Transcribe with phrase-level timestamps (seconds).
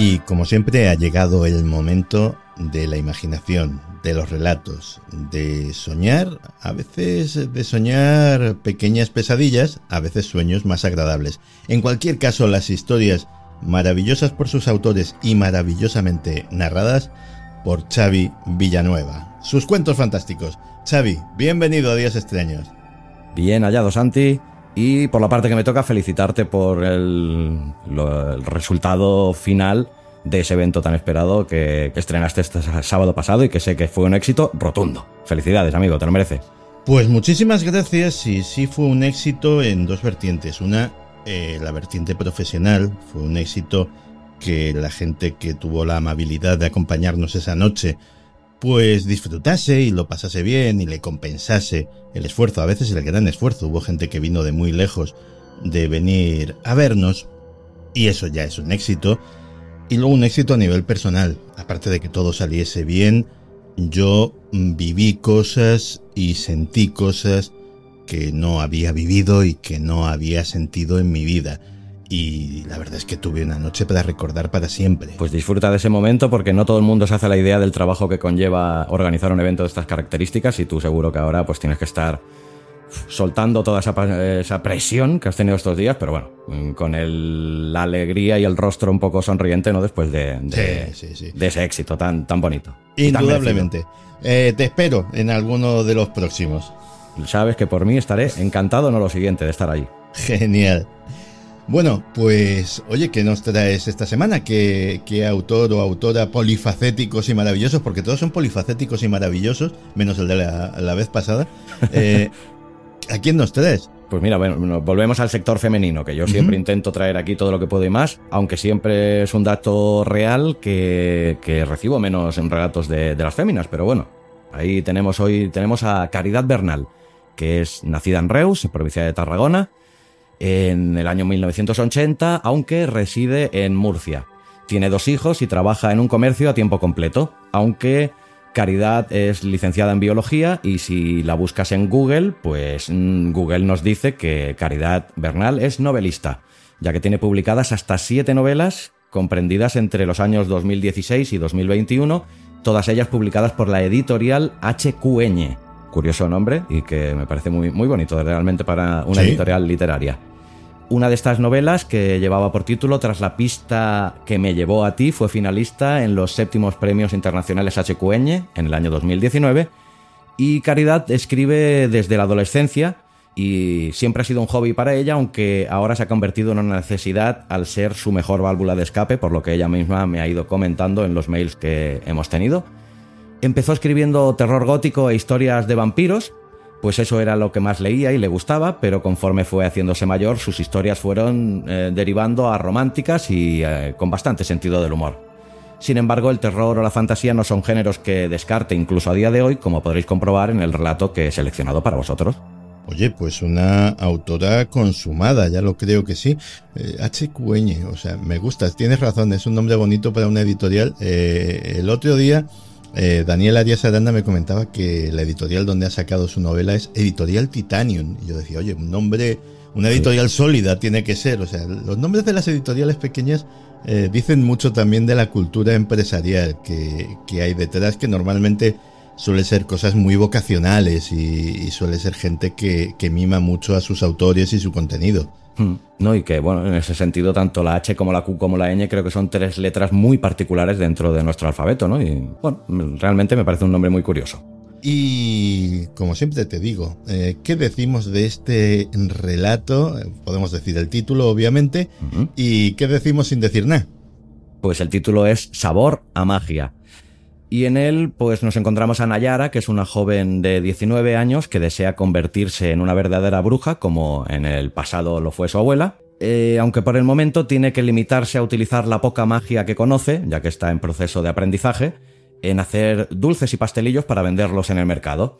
[0.00, 6.38] Y como siempre ha llegado el momento de la imaginación, de los relatos, de soñar,
[6.60, 11.40] a veces de soñar pequeñas pesadillas, a veces sueños más agradables.
[11.66, 13.26] En cualquier caso, las historias
[13.60, 17.10] maravillosas por sus autores y maravillosamente narradas
[17.64, 19.36] por Xavi Villanueva.
[19.42, 20.60] Sus cuentos fantásticos.
[20.88, 22.68] Xavi, bienvenido a Días Extraños.
[23.34, 24.40] Bien hallado, Santi.
[24.80, 27.74] Y por la parte que me toca, felicitarte por el,
[28.44, 29.88] resultado final
[30.22, 33.88] de ese evento tan esperado que, que, estrenaste este sábado pasado y que sé que
[33.88, 35.04] fue un éxito rotundo.
[35.24, 36.42] Felicidades, amigo, te lo mereces.
[36.86, 40.60] Pues muchísimas gracias y sí fue un éxito en dos vertientes.
[40.60, 40.92] Una,
[41.26, 43.88] eh, la vertiente profesional, fue un éxito
[44.38, 47.98] que la gente que tuvo la amabilidad de acompañarnos esa noche
[48.60, 53.28] pues disfrutase y lo pasase bien y le compensase el esfuerzo, a veces el gran
[53.28, 53.68] esfuerzo.
[53.68, 55.14] Hubo gente que vino de muy lejos
[55.64, 57.28] de venir a vernos
[57.94, 59.18] y eso ya es un éxito.
[59.88, 63.26] Y luego un éxito a nivel personal, aparte de que todo saliese bien,
[63.76, 67.52] yo viví cosas y sentí cosas
[68.06, 71.60] que no había vivido y que no había sentido en mi vida
[72.08, 75.10] y la verdad es que tuve una noche para recordar para siempre.
[75.18, 77.72] Pues disfruta de ese momento porque no todo el mundo se hace la idea del
[77.72, 81.60] trabajo que conlleva organizar un evento de estas características y tú seguro que ahora pues
[81.60, 82.20] tienes que estar
[83.08, 87.82] soltando toda esa, esa presión que has tenido estos días, pero bueno, con el, la
[87.82, 89.82] alegría y el rostro un poco sonriente, ¿no?
[89.82, 91.32] Después de, de, sí, sí, sí.
[91.34, 92.74] de ese éxito tan, tan bonito.
[92.96, 93.84] Indudablemente.
[94.22, 96.72] Eh, te espero en alguno de los próximos.
[97.26, 99.86] Sabes que por mí estaré encantado, no lo siguiente, de estar ahí.
[100.14, 100.86] Genial.
[101.68, 104.42] Bueno, pues oye, ¿qué nos traes esta semana?
[104.42, 107.82] ¿Qué, ¿Qué, autor o autora polifacéticos y maravillosos?
[107.82, 111.46] Porque todos son polifacéticos y maravillosos, menos el de la, la vez pasada.
[111.92, 112.30] Eh,
[113.10, 113.90] ¿A quién nos traes?
[114.08, 116.60] Pues mira, bueno, volvemos al sector femenino, que yo siempre uh -huh.
[116.60, 120.56] intento traer aquí todo lo que puedo y más, aunque siempre es un dato real
[120.60, 124.08] que, que recibo menos en relatos de, de las féminas, pero bueno,
[124.52, 126.88] ahí tenemos hoy, tenemos a Caridad Bernal,
[127.36, 129.70] que es nacida en Reus, en provincia de Tarragona,
[130.40, 134.26] en el año 1980, aunque reside en Murcia.
[134.66, 138.12] Tiene dos hijos y trabaja en un comercio a tiempo completo, aunque
[138.52, 144.14] Caridad es licenciada en biología y si la buscas en Google, pues Google nos dice
[144.14, 146.40] que Caridad Bernal es novelista,
[146.80, 152.24] ya que tiene publicadas hasta siete novelas comprendidas entre los años 2016 y 2021,
[152.62, 155.56] todas ellas publicadas por la editorial HQN.
[155.90, 159.28] Curioso nombre y que me parece muy, muy bonito realmente para una ¿Sí?
[159.28, 160.18] editorial literaria.
[160.90, 164.96] Una de estas novelas que llevaba por título Tras la pista que me llevó a
[164.96, 169.68] ti fue finalista en los séptimos premios internacionales HQN en el año 2019
[170.38, 172.96] y Caridad escribe desde la adolescencia
[173.34, 176.76] y siempre ha sido un hobby para ella, aunque ahora se ha convertido en una
[176.76, 180.26] necesidad al ser su mejor válvula de escape, por lo que ella misma me ha
[180.26, 182.64] ido comentando en los mails que hemos tenido.
[183.42, 186.32] Empezó escribiendo terror gótico e historias de vampiros,
[186.80, 190.38] pues eso era lo que más leía y le gustaba, pero conforme fue haciéndose mayor,
[190.38, 195.28] sus historias fueron eh, derivando a románticas y eh, con bastante sentido del humor.
[195.80, 199.30] Sin embargo, el terror o la fantasía no son géneros que descarte incluso a día
[199.30, 202.36] de hoy, como podréis comprobar en el relato que he seleccionado para vosotros.
[202.90, 206.38] Oye, pues una autora consumada, ya lo creo que sí.
[206.74, 210.94] Eh, HQN, o sea, me gusta, tienes razón, es un nombre bonito para una editorial.
[210.98, 212.46] Eh, el otro día
[213.00, 216.90] eh, Daniel Arias Aranda me comentaba que la editorial donde ha sacado su novela es
[216.94, 218.16] Editorial Titanium.
[218.20, 219.38] Y yo decía, oye, un nombre,
[219.76, 221.40] una editorial sólida tiene que ser.
[221.40, 223.46] O sea, los nombres de las editoriales pequeñas
[223.86, 228.74] eh, dicen mucho también de la cultura empresarial que, que, hay detrás, que normalmente
[229.14, 233.80] suele ser cosas muy vocacionales y, y suele ser gente que, que mima mucho a
[233.80, 235.32] sus autores y su contenido.
[235.98, 238.72] No, y que, bueno, en ese sentido, tanto la H como la Q como la
[238.74, 242.00] Ñ creo que son tres letras muy particulares dentro de nuestro alfabeto, ¿no?
[242.00, 242.64] Y, bueno,
[242.98, 244.42] realmente me parece un nombre muy curioso.
[244.80, 249.96] Y, como siempre te digo, eh, ¿qué decimos de este relato?
[250.24, 252.28] Podemos decir el título, obviamente, uh -huh.
[252.36, 253.86] y ¿qué decimos sin decir nada?
[254.60, 256.72] Pues el título es Sabor a Magia.
[257.50, 261.48] Y en él, pues nos encontramos a Nayara, que es una joven de 19 años
[261.48, 265.96] que desea convertirse en una verdadera bruja, como en el pasado lo fue su abuela,
[266.20, 270.22] eh, aunque por el momento tiene que limitarse a utilizar la poca magia que conoce,
[270.26, 271.94] ya que está en proceso de aprendizaje,
[272.42, 275.38] en hacer dulces y pastelillos para venderlos en el mercado.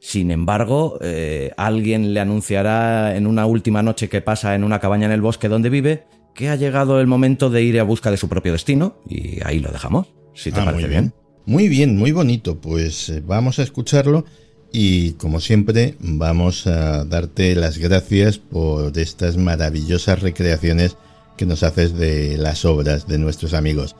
[0.00, 5.06] Sin embargo, eh, alguien le anunciará en una última noche que pasa en una cabaña
[5.06, 6.04] en el bosque donde vive
[6.36, 9.58] que ha llegado el momento de ir a busca de su propio destino y ahí
[9.58, 11.12] lo dejamos, si te Ah, parece bien.
[11.48, 12.58] Muy bien, muy bonito.
[12.58, 14.26] Pues eh, vamos a escucharlo
[14.70, 20.98] y como siempre vamos a darte las gracias por estas maravillosas recreaciones
[21.38, 23.96] que nos haces de las obras de nuestros amigos.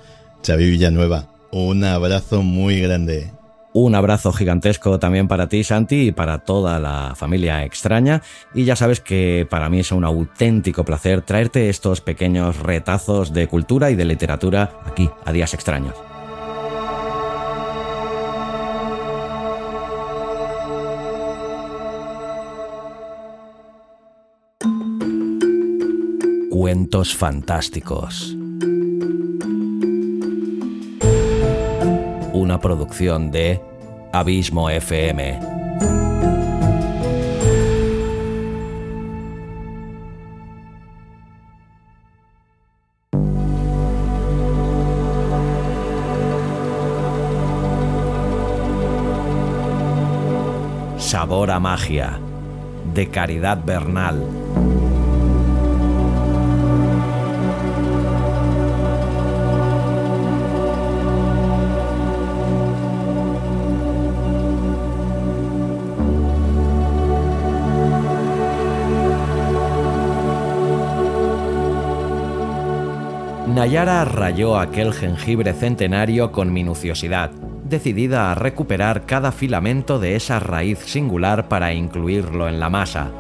[0.47, 3.33] Xavi Villanueva, un abrazo muy grande.
[3.73, 8.21] Un abrazo gigantesco también para ti, Santi, y para toda la familia extraña.
[8.55, 13.47] Y ya sabes que para mí es un auténtico placer traerte estos pequeños retazos de
[13.47, 15.95] cultura y de literatura aquí, a Días Extraños.
[26.61, 28.37] Cuentos fantásticos.
[32.33, 33.61] Una producción de
[34.13, 35.39] Abismo FM.
[50.99, 52.19] Sabor a magia.
[52.95, 54.48] De Caridad Bernal.
[73.59, 77.33] Nayara rayó aquel jengibre centenario con minuciosidad,
[77.65, 83.11] decidida a recuperar cada filamento de esa raíz singular para incluirlo en la masa.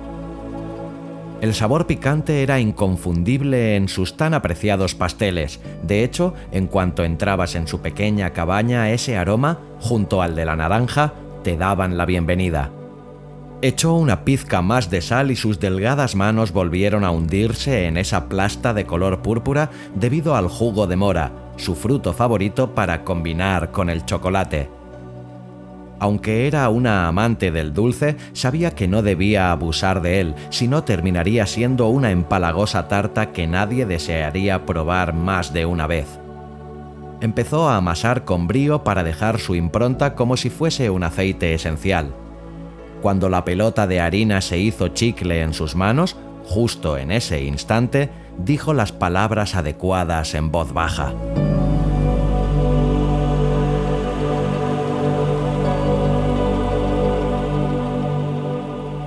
[1.40, 5.58] El sabor picante era inconfundible en sus tan apreciados pasteles.
[5.82, 10.54] De hecho, en cuanto entrabas en su pequeña cabaña, ese aroma, junto al de la
[10.54, 12.70] naranja, te daban la bienvenida.
[13.60, 18.28] Echó una pizca más de sal y sus delgadas manos volvieron a hundirse en esa
[18.28, 23.90] plasta de color púrpura debido al jugo de mora, su fruto favorito para combinar con
[23.90, 24.70] el chocolate.
[25.98, 30.84] Aunque era una amante del dulce, sabía que no debía abusar de él, si no
[30.84, 36.06] terminaría siendo una empalagosa tarta que nadie desearía probar más de una vez.
[37.20, 42.14] Empezó a amasar con brío para dejar su impronta como si fuese un aceite esencial.
[43.02, 48.10] Cuando la pelota de harina se hizo chicle en sus manos, justo en ese instante,
[48.38, 51.12] dijo las palabras adecuadas en voz baja.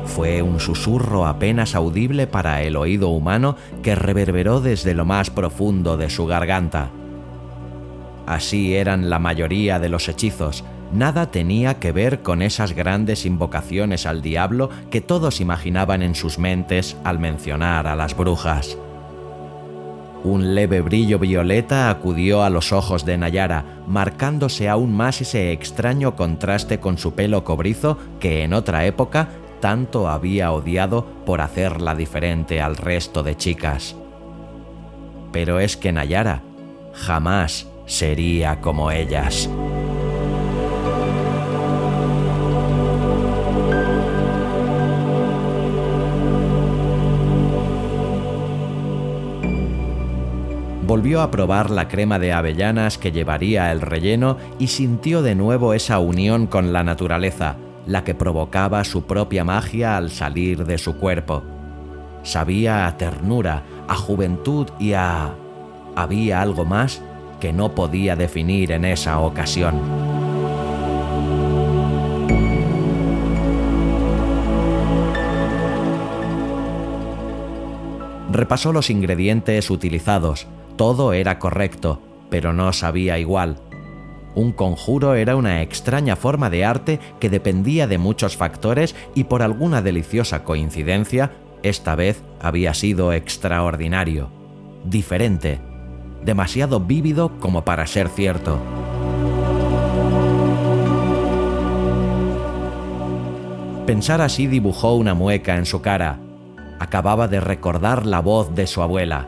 [0.05, 5.97] Fue un susurro apenas audible para el oído humano que reverberó desde lo más profundo
[5.97, 6.91] de su garganta.
[8.27, 14.05] Así eran la mayoría de los hechizos, nada tenía que ver con esas grandes invocaciones
[14.05, 18.77] al diablo que todos imaginaban en sus mentes al mencionar a las brujas.
[20.23, 26.15] Un leve brillo violeta acudió a los ojos de Nayara, marcándose aún más ese extraño
[26.15, 29.29] contraste con su pelo cobrizo que en otra época
[29.59, 33.95] tanto había odiado por hacerla diferente al resto de chicas.
[35.31, 36.43] Pero es que Nayara
[36.93, 39.49] jamás sería como ellas.
[51.01, 55.73] Volvió a probar la crema de avellanas que llevaría el relleno y sintió de nuevo
[55.73, 57.55] esa unión con la naturaleza,
[57.87, 61.41] la que provocaba su propia magia al salir de su cuerpo.
[62.21, 65.33] Sabía a ternura, a juventud y a...
[65.95, 67.01] Había algo más
[67.39, 69.81] que no podía definir en esa ocasión.
[78.31, 80.47] Repasó los ingredientes utilizados,
[80.81, 83.57] todo era correcto, pero no sabía igual.
[84.33, 89.43] Un conjuro era una extraña forma de arte que dependía de muchos factores y por
[89.43, 94.31] alguna deliciosa coincidencia, esta vez había sido extraordinario,
[94.83, 95.59] diferente,
[96.25, 98.57] demasiado vívido como para ser cierto.
[103.85, 106.17] Pensar así dibujó una mueca en su cara.
[106.79, 109.27] Acababa de recordar la voz de su abuela.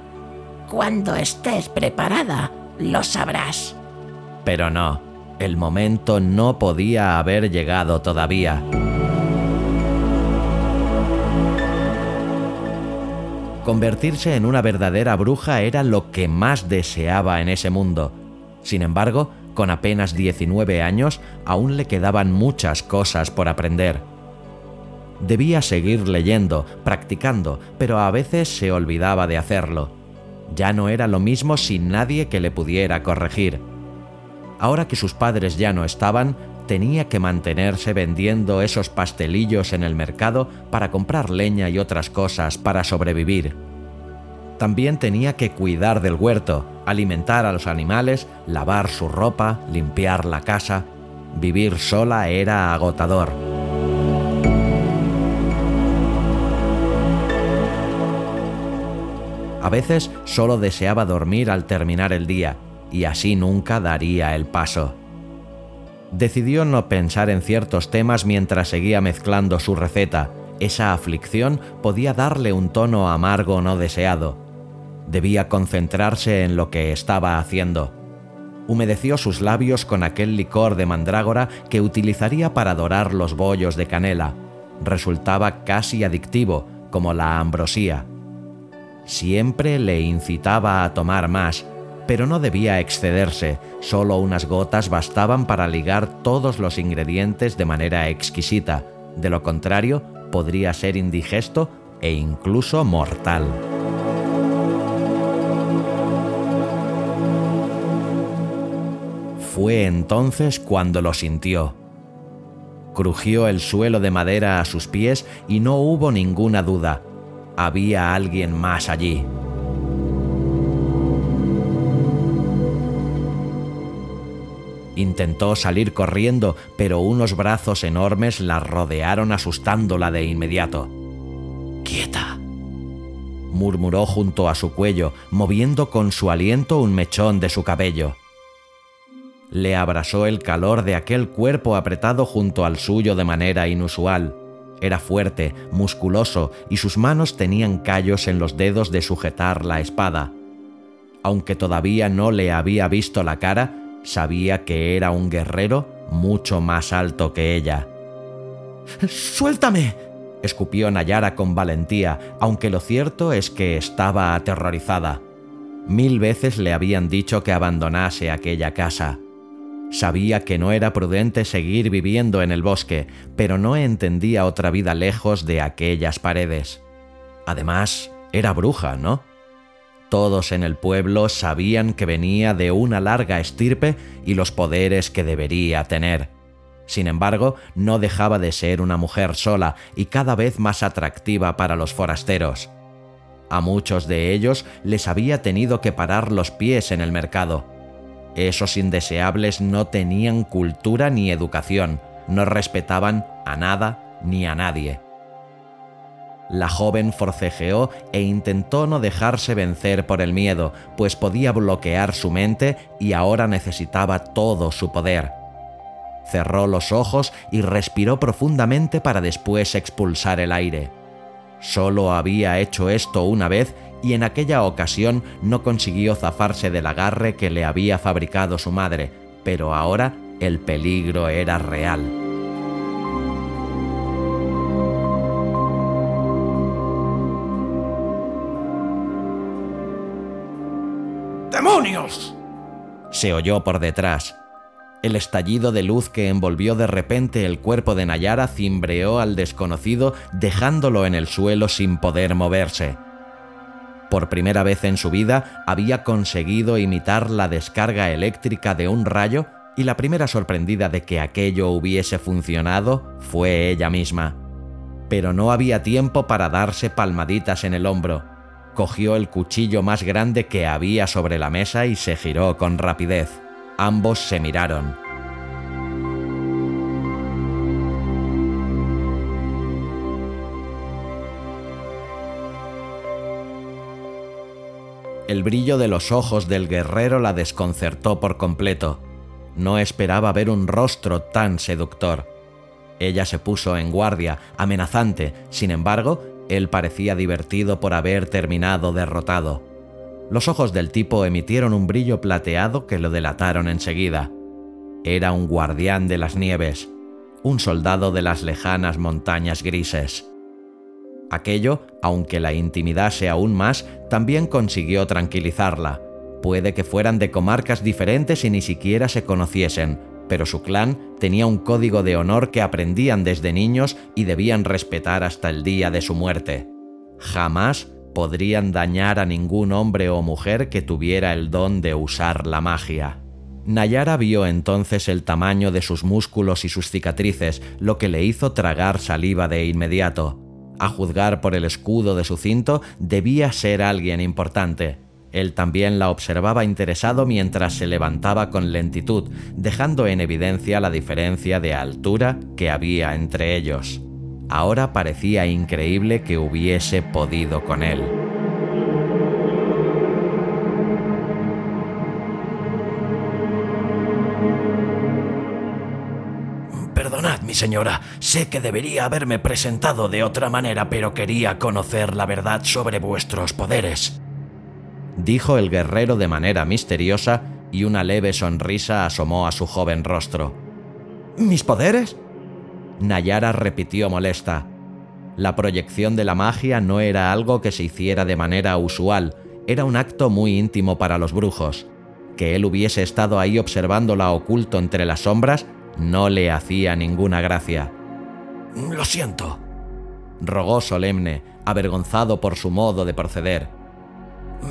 [0.73, 2.49] Cuando estés preparada,
[2.79, 3.75] lo sabrás.
[4.43, 5.01] Pero no,
[5.37, 8.63] el momento no podía haber llegado todavía.
[13.63, 18.11] Convertirse en una verdadera bruja era lo que más deseaba en ese mundo.
[18.63, 24.01] Sin embargo, con apenas 19 años, aún le quedaban muchas cosas por aprender.
[25.19, 30.02] Debía seguir leyendo, practicando, pero a veces se olvidaba de hacerlo.
[30.55, 33.59] Ya no era lo mismo sin nadie que le pudiera corregir.
[34.59, 36.35] Ahora que sus padres ya no estaban,
[36.67, 42.57] tenía que mantenerse vendiendo esos pastelillos en el mercado para comprar leña y otras cosas
[42.57, 43.55] para sobrevivir.
[44.57, 50.41] También tenía que cuidar del huerto, alimentar a los animales, lavar su ropa, limpiar la
[50.41, 50.85] casa.
[51.35, 53.52] Vivir sola era agotador.
[59.63, 62.57] A veces solo deseaba dormir al terminar el día,
[62.91, 64.93] y así nunca daría el paso
[66.13, 70.31] decidió no pensar en ciertos temas mientras seguía mezclando su receta.
[70.59, 74.37] Esa aflicción podía darle un tono amargo no deseado.
[75.07, 77.93] Debía concentrarse en lo que estaba haciendo.
[78.67, 83.87] Humedeció sus labios con aquel licor de mandrágora que utilizaría para dorar los bollos de
[83.87, 84.35] canela.
[84.81, 88.05] Resultaba casi adictivo, como la ambrosía.
[89.05, 91.65] Siempre le incitaba a tomar más,
[92.07, 98.09] pero no debía excederse, solo unas gotas bastaban para ligar todos los ingredientes de manera
[98.09, 98.83] exquisita,
[99.15, 101.69] de lo contrario podría ser indigesto
[102.01, 103.45] e incluso mortal.
[109.53, 111.75] Fue entonces cuando lo sintió.
[112.95, 117.03] Crujió el suelo de madera a sus pies y no hubo ninguna duda.
[117.55, 119.25] Había alguien más allí.
[124.95, 130.87] Intentó salir corriendo, pero unos brazos enormes la rodearon asustándola de inmediato.
[131.83, 132.37] ¡Quieta!
[133.53, 138.15] murmuró junto a su cuello, moviendo con su aliento un mechón de su cabello.
[139.51, 144.35] Le abrasó el calor de aquel cuerpo apretado junto al suyo de manera inusual.
[144.83, 150.33] Era fuerte, musculoso, y sus manos tenían callos en los dedos de sujetar la espada.
[151.23, 153.73] Aunque todavía no le había visto la cara,
[154.03, 157.87] sabía que era un guerrero mucho más alto que ella.
[159.07, 159.95] ¡Suéltame!
[160.43, 165.21] escupió Nayara con valentía, aunque lo cierto es que estaba aterrorizada.
[165.87, 169.17] Mil veces le habían dicho que abandonase aquella casa.
[169.93, 174.95] Sabía que no era prudente seguir viviendo en el bosque, pero no entendía otra vida
[174.95, 176.81] lejos de aquellas paredes.
[177.45, 179.21] Además, era bruja, ¿no?
[180.09, 183.95] Todos en el pueblo sabían que venía de una larga estirpe
[184.25, 186.29] y los poderes que debería tener.
[186.87, 191.75] Sin embargo, no dejaba de ser una mujer sola y cada vez más atractiva para
[191.75, 192.71] los forasteros.
[193.51, 197.72] A muchos de ellos les había tenido que parar los pies en el mercado.
[198.35, 204.99] Esos indeseables no tenían cultura ni educación, no respetaban a nada ni a nadie.
[206.49, 212.31] La joven forcejeó e intentó no dejarse vencer por el miedo, pues podía bloquear su
[212.31, 215.31] mente y ahora necesitaba todo su poder.
[216.25, 220.89] Cerró los ojos y respiró profundamente para después expulsar el aire.
[221.59, 223.73] Solo había hecho esto una vez
[224.03, 229.09] y en aquella ocasión no consiguió zafarse del agarre que le había fabricado su madre,
[229.43, 232.01] pero ahora el peligro era real.
[241.49, 242.35] ¡Demonios!
[243.11, 244.35] Se oyó por detrás.
[245.01, 250.13] El estallido de luz que envolvió de repente el cuerpo de Nayara cimbreó al desconocido
[250.31, 252.97] dejándolo en el suelo sin poder moverse.
[254.13, 259.47] Por primera vez en su vida había conseguido imitar la descarga eléctrica de un rayo
[259.75, 264.35] y la primera sorprendida de que aquello hubiese funcionado fue ella misma.
[265.09, 268.23] Pero no había tiempo para darse palmaditas en el hombro
[268.75, 273.41] cogió el cuchillo más grande que había sobre la mesa y se giró con rapidez.
[273.79, 275.02] Ambos se miraron.
[285.33, 288.99] El brillo de los ojos del guerrero la desconcertó por completo.
[289.55, 292.27] No esperaba ver un rostro tan seductor.
[292.99, 299.63] Ella se puso en guardia, amenazante, sin embargo, él parecía divertido por haber terminado derrotado.
[300.29, 304.29] Los ojos del tipo emitieron un brillo plateado que lo delataron enseguida.
[305.03, 306.89] Era un guardián de las nieves,
[307.41, 310.29] un soldado de las lejanas montañas grises.
[311.29, 316.01] Aquello, aunque la intimidase aún más, también consiguió tranquilizarla.
[316.41, 321.45] Puede que fueran de comarcas diferentes y ni siquiera se conociesen, pero su clan tenía
[321.45, 326.01] un código de honor que aprendían desde niños y debían respetar hasta el día de
[326.01, 326.67] su muerte.
[327.19, 332.61] Jamás podrían dañar a ningún hombre o mujer que tuviera el don de usar la
[332.61, 333.19] magia.
[333.65, 338.51] Nayara vio entonces el tamaño de sus músculos y sus cicatrices, lo que le hizo
[338.51, 340.42] tragar saliva de inmediato.
[340.83, 344.97] A juzgar por el escudo de su cinto, debía ser alguien importante.
[345.31, 351.61] Él también la observaba interesado mientras se levantaba con lentitud, dejando en evidencia la diferencia
[351.61, 354.01] de altura que había entre ellos.
[354.49, 358.22] Ahora parecía increíble que hubiese podido con él.
[367.53, 372.61] Mi señora, sé que debería haberme presentado de otra manera, pero quería conocer la verdad
[372.63, 374.19] sobre vuestros poderes
[375.17, 380.53] dijo el guerrero de manera misteriosa y una leve sonrisa asomó a su joven rostro.
[381.37, 382.17] ¿Mis poderes?
[382.99, 384.67] Nayara repitió molesta.
[385.35, 389.35] La proyección de la magia no era algo que se hiciera de manera usual,
[389.67, 391.87] era un acto muy íntimo para los brujos.
[392.37, 395.65] Que él hubiese estado ahí observándola oculto entre las sombras
[395.97, 397.91] no le hacía ninguna gracia.
[398.75, 399.59] Lo siento,
[400.41, 403.69] rogó solemne, avergonzado por su modo de proceder.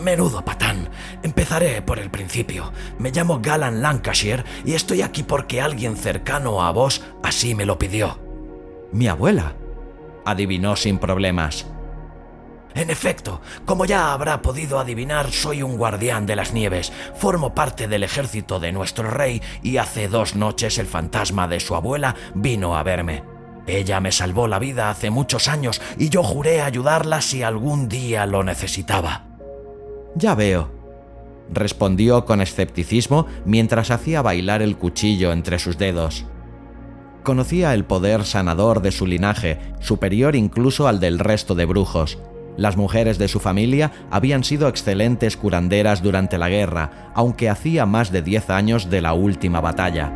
[0.03, 0.89] Menudo patán.
[1.23, 2.73] Empezaré por el principio.
[2.99, 7.79] Me llamo Galan Lancashire y estoy aquí porque alguien cercano a vos así me lo
[7.79, 8.19] pidió.
[8.91, 9.55] Mi abuela.
[10.25, 11.67] Adivinó sin problemas.
[12.75, 17.89] En efecto, como ya habrá podido adivinar, soy un guardián de las nieves, formo parte
[17.89, 22.77] del ejército de nuestro rey y hace dos noches el fantasma de su abuela vino
[22.77, 23.23] a verme.
[23.67, 28.27] Ella me salvó la vida hace muchos años y yo juré ayudarla si algún día
[28.27, 29.25] lo necesitaba.
[30.17, 30.71] Ya veo,
[31.51, 36.27] respondió con escepticismo mientras hacía bailar el cuchillo entre sus dedos.
[37.23, 42.19] Conocía el poder sanador de su linaje, superior incluso al del resto de brujos.
[42.57, 48.13] Las mujeres de su familia habían sido excelentes curanderas durante la guerra, aunque hacía más
[48.13, 50.13] de diez años de la última batalla.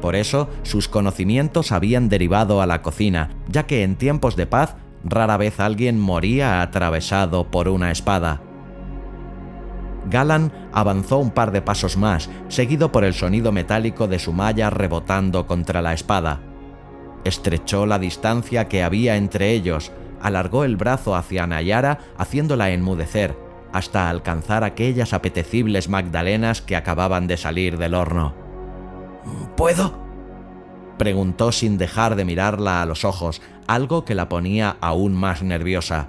[0.00, 4.76] Por eso, sus conocimientos habían derivado a la cocina, ya que en tiempos de paz
[5.04, 8.40] rara vez alguien moría atravesado por una espada.
[10.10, 14.68] Galan avanzó un par de pasos más, seguido por el sonido metálico de su malla
[14.70, 16.40] rebotando contra la espada.
[17.24, 23.36] Estrechó la distancia que había entre ellos, alargó el brazo hacia Nayara, haciéndola enmudecer,
[23.72, 28.34] hasta alcanzar aquellas apetecibles magdalenas que acababan de salir del horno.
[29.56, 29.98] ¿Puedo?
[30.98, 36.08] Preguntó sin dejar de mirarla a los ojos, algo que la ponía aún más nerviosa.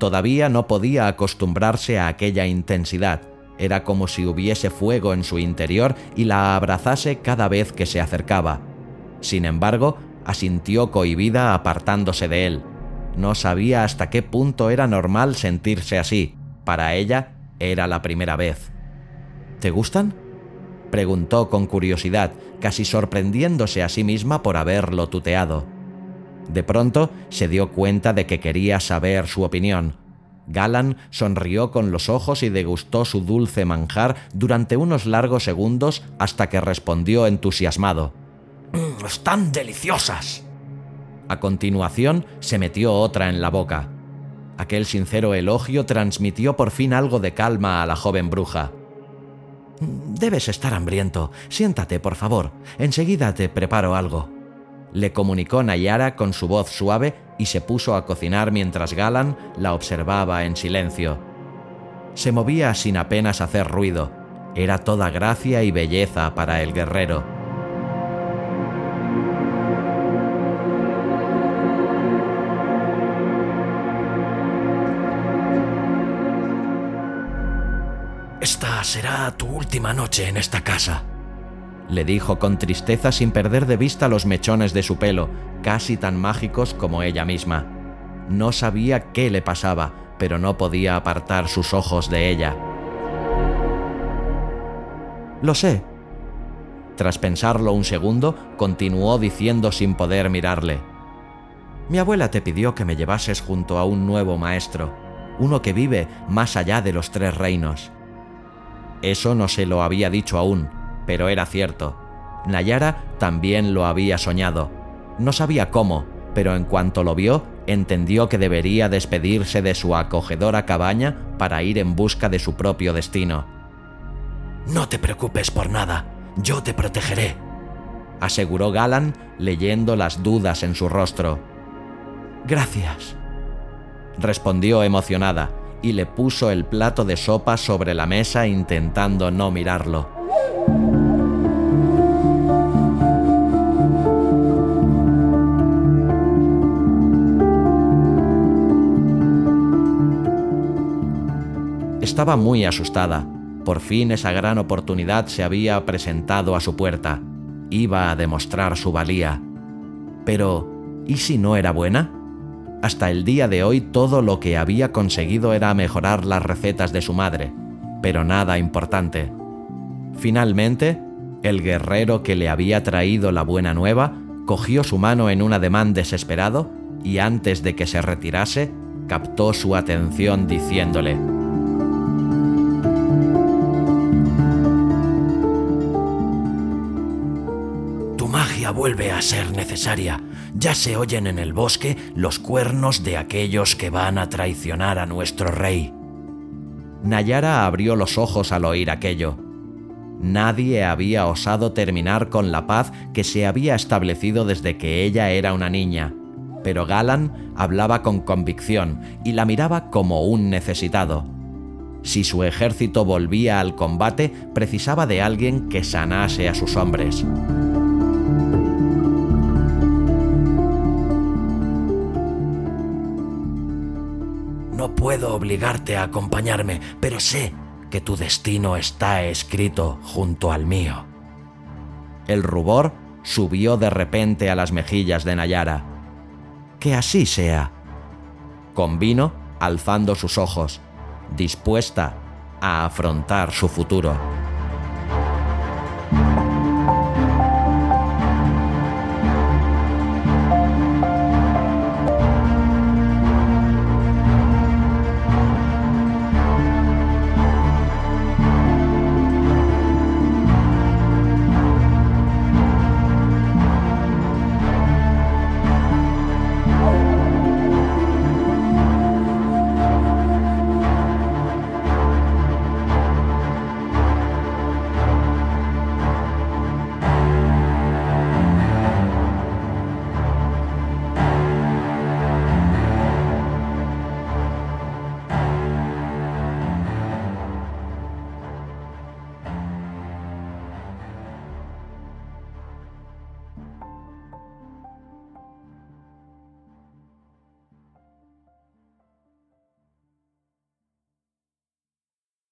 [0.00, 3.20] Todavía no podía acostumbrarse a aquella intensidad.
[3.58, 8.00] Era como si hubiese fuego en su interior y la abrazase cada vez que se
[8.00, 8.62] acercaba.
[9.20, 12.62] Sin embargo, asintió cohibida apartándose de él.
[13.14, 16.34] No sabía hasta qué punto era normal sentirse así.
[16.64, 18.72] Para ella era la primera vez.
[19.60, 20.14] ¿Te gustan?
[20.90, 25.66] Preguntó con curiosidad, casi sorprendiéndose a sí misma por haberlo tuteado.
[26.52, 29.94] De pronto se dio cuenta de que quería saber su opinión.
[30.46, 36.48] Galan sonrió con los ojos y degustó su dulce manjar durante unos largos segundos hasta
[36.48, 38.12] que respondió entusiasmado.
[38.72, 40.44] Mm, ¡Están deliciosas!
[41.28, 43.88] A continuación se metió otra en la boca.
[44.58, 48.72] Aquel sincero elogio transmitió por fin algo de calma a la joven bruja.
[49.80, 51.30] Debes estar hambriento.
[51.48, 52.50] Siéntate, por favor.
[52.78, 54.39] Enseguida te preparo algo.
[54.92, 59.74] Le comunicó Nayara con su voz suave y se puso a cocinar mientras Galan la
[59.74, 61.18] observaba en silencio.
[62.14, 64.10] Se movía sin apenas hacer ruido.
[64.54, 67.24] Era toda gracia y belleza para el guerrero.
[78.40, 81.02] Esta será tu última noche en esta casa,
[81.90, 85.28] le dijo con tristeza sin perder de vista los mechones de su pelo,
[85.62, 87.66] casi tan mágicos como ella misma.
[88.28, 92.56] No sabía qué le pasaba, pero no podía apartar sus ojos de ella.
[95.42, 95.82] Lo sé.
[96.96, 100.80] Tras pensarlo un segundo, continuó diciendo sin poder mirarle.
[101.88, 104.94] Mi abuela te pidió que me llevases junto a un nuevo maestro,
[105.40, 107.90] uno que vive más allá de los tres reinos.
[109.02, 110.79] Eso no se lo había dicho aún.
[111.06, 111.96] Pero era cierto.
[112.46, 114.70] Nayara también lo había soñado.
[115.18, 120.66] No sabía cómo, pero en cuanto lo vio, entendió que debería despedirse de su acogedora
[120.66, 123.46] cabaña para ir en busca de su propio destino.
[124.66, 126.04] No te preocupes por nada,
[126.36, 127.36] yo te protegeré,
[128.20, 131.38] aseguró Galan leyendo las dudas en su rostro.
[132.46, 133.16] Gracias,
[134.18, 135.50] respondió emocionada
[135.82, 140.19] y le puso el plato de sopa sobre la mesa intentando no mirarlo.
[152.20, 153.26] Estaba muy asustada.
[153.64, 157.22] Por fin esa gran oportunidad se había presentado a su puerta.
[157.70, 159.40] Iba a demostrar su valía.
[160.26, 162.12] Pero, ¿y si no era buena?
[162.82, 167.00] Hasta el día de hoy todo lo que había conseguido era mejorar las recetas de
[167.00, 167.54] su madre,
[168.02, 169.32] pero nada importante.
[170.18, 171.00] Finalmente,
[171.42, 174.12] el guerrero que le había traído la buena nueva
[174.44, 176.70] cogió su mano en un ademán desesperado
[177.02, 178.70] y antes de que se retirase,
[179.08, 181.39] captó su atención diciéndole,
[188.72, 190.20] Vuelve a ser necesaria
[190.54, 195.06] ya se oyen en el bosque los cuernos de aquellos que van a traicionar a
[195.06, 195.92] nuestro rey.
[197.02, 199.38] Nayara abrió los ojos al oír aquello.
[200.20, 205.54] Nadie había osado terminar con la paz que se había establecido desde que ella era
[205.54, 206.14] una niña,
[206.62, 211.24] pero Galan hablaba con convicción y la miraba como un necesitado.
[212.02, 217.24] Si su ejército volvía al combate, precisaba de alguien que sanase a sus hombres.
[225.00, 227.54] Puedo obligarte a acompañarme, pero sé
[227.90, 231.06] que tu destino está escrito junto al mío.
[232.26, 235.86] El rubor subió de repente a las mejillas de Nayara.
[236.78, 237.72] Que así sea.
[238.74, 240.82] Convino alzando sus ojos,
[241.34, 242.14] dispuesta
[242.60, 244.39] a afrontar su futuro.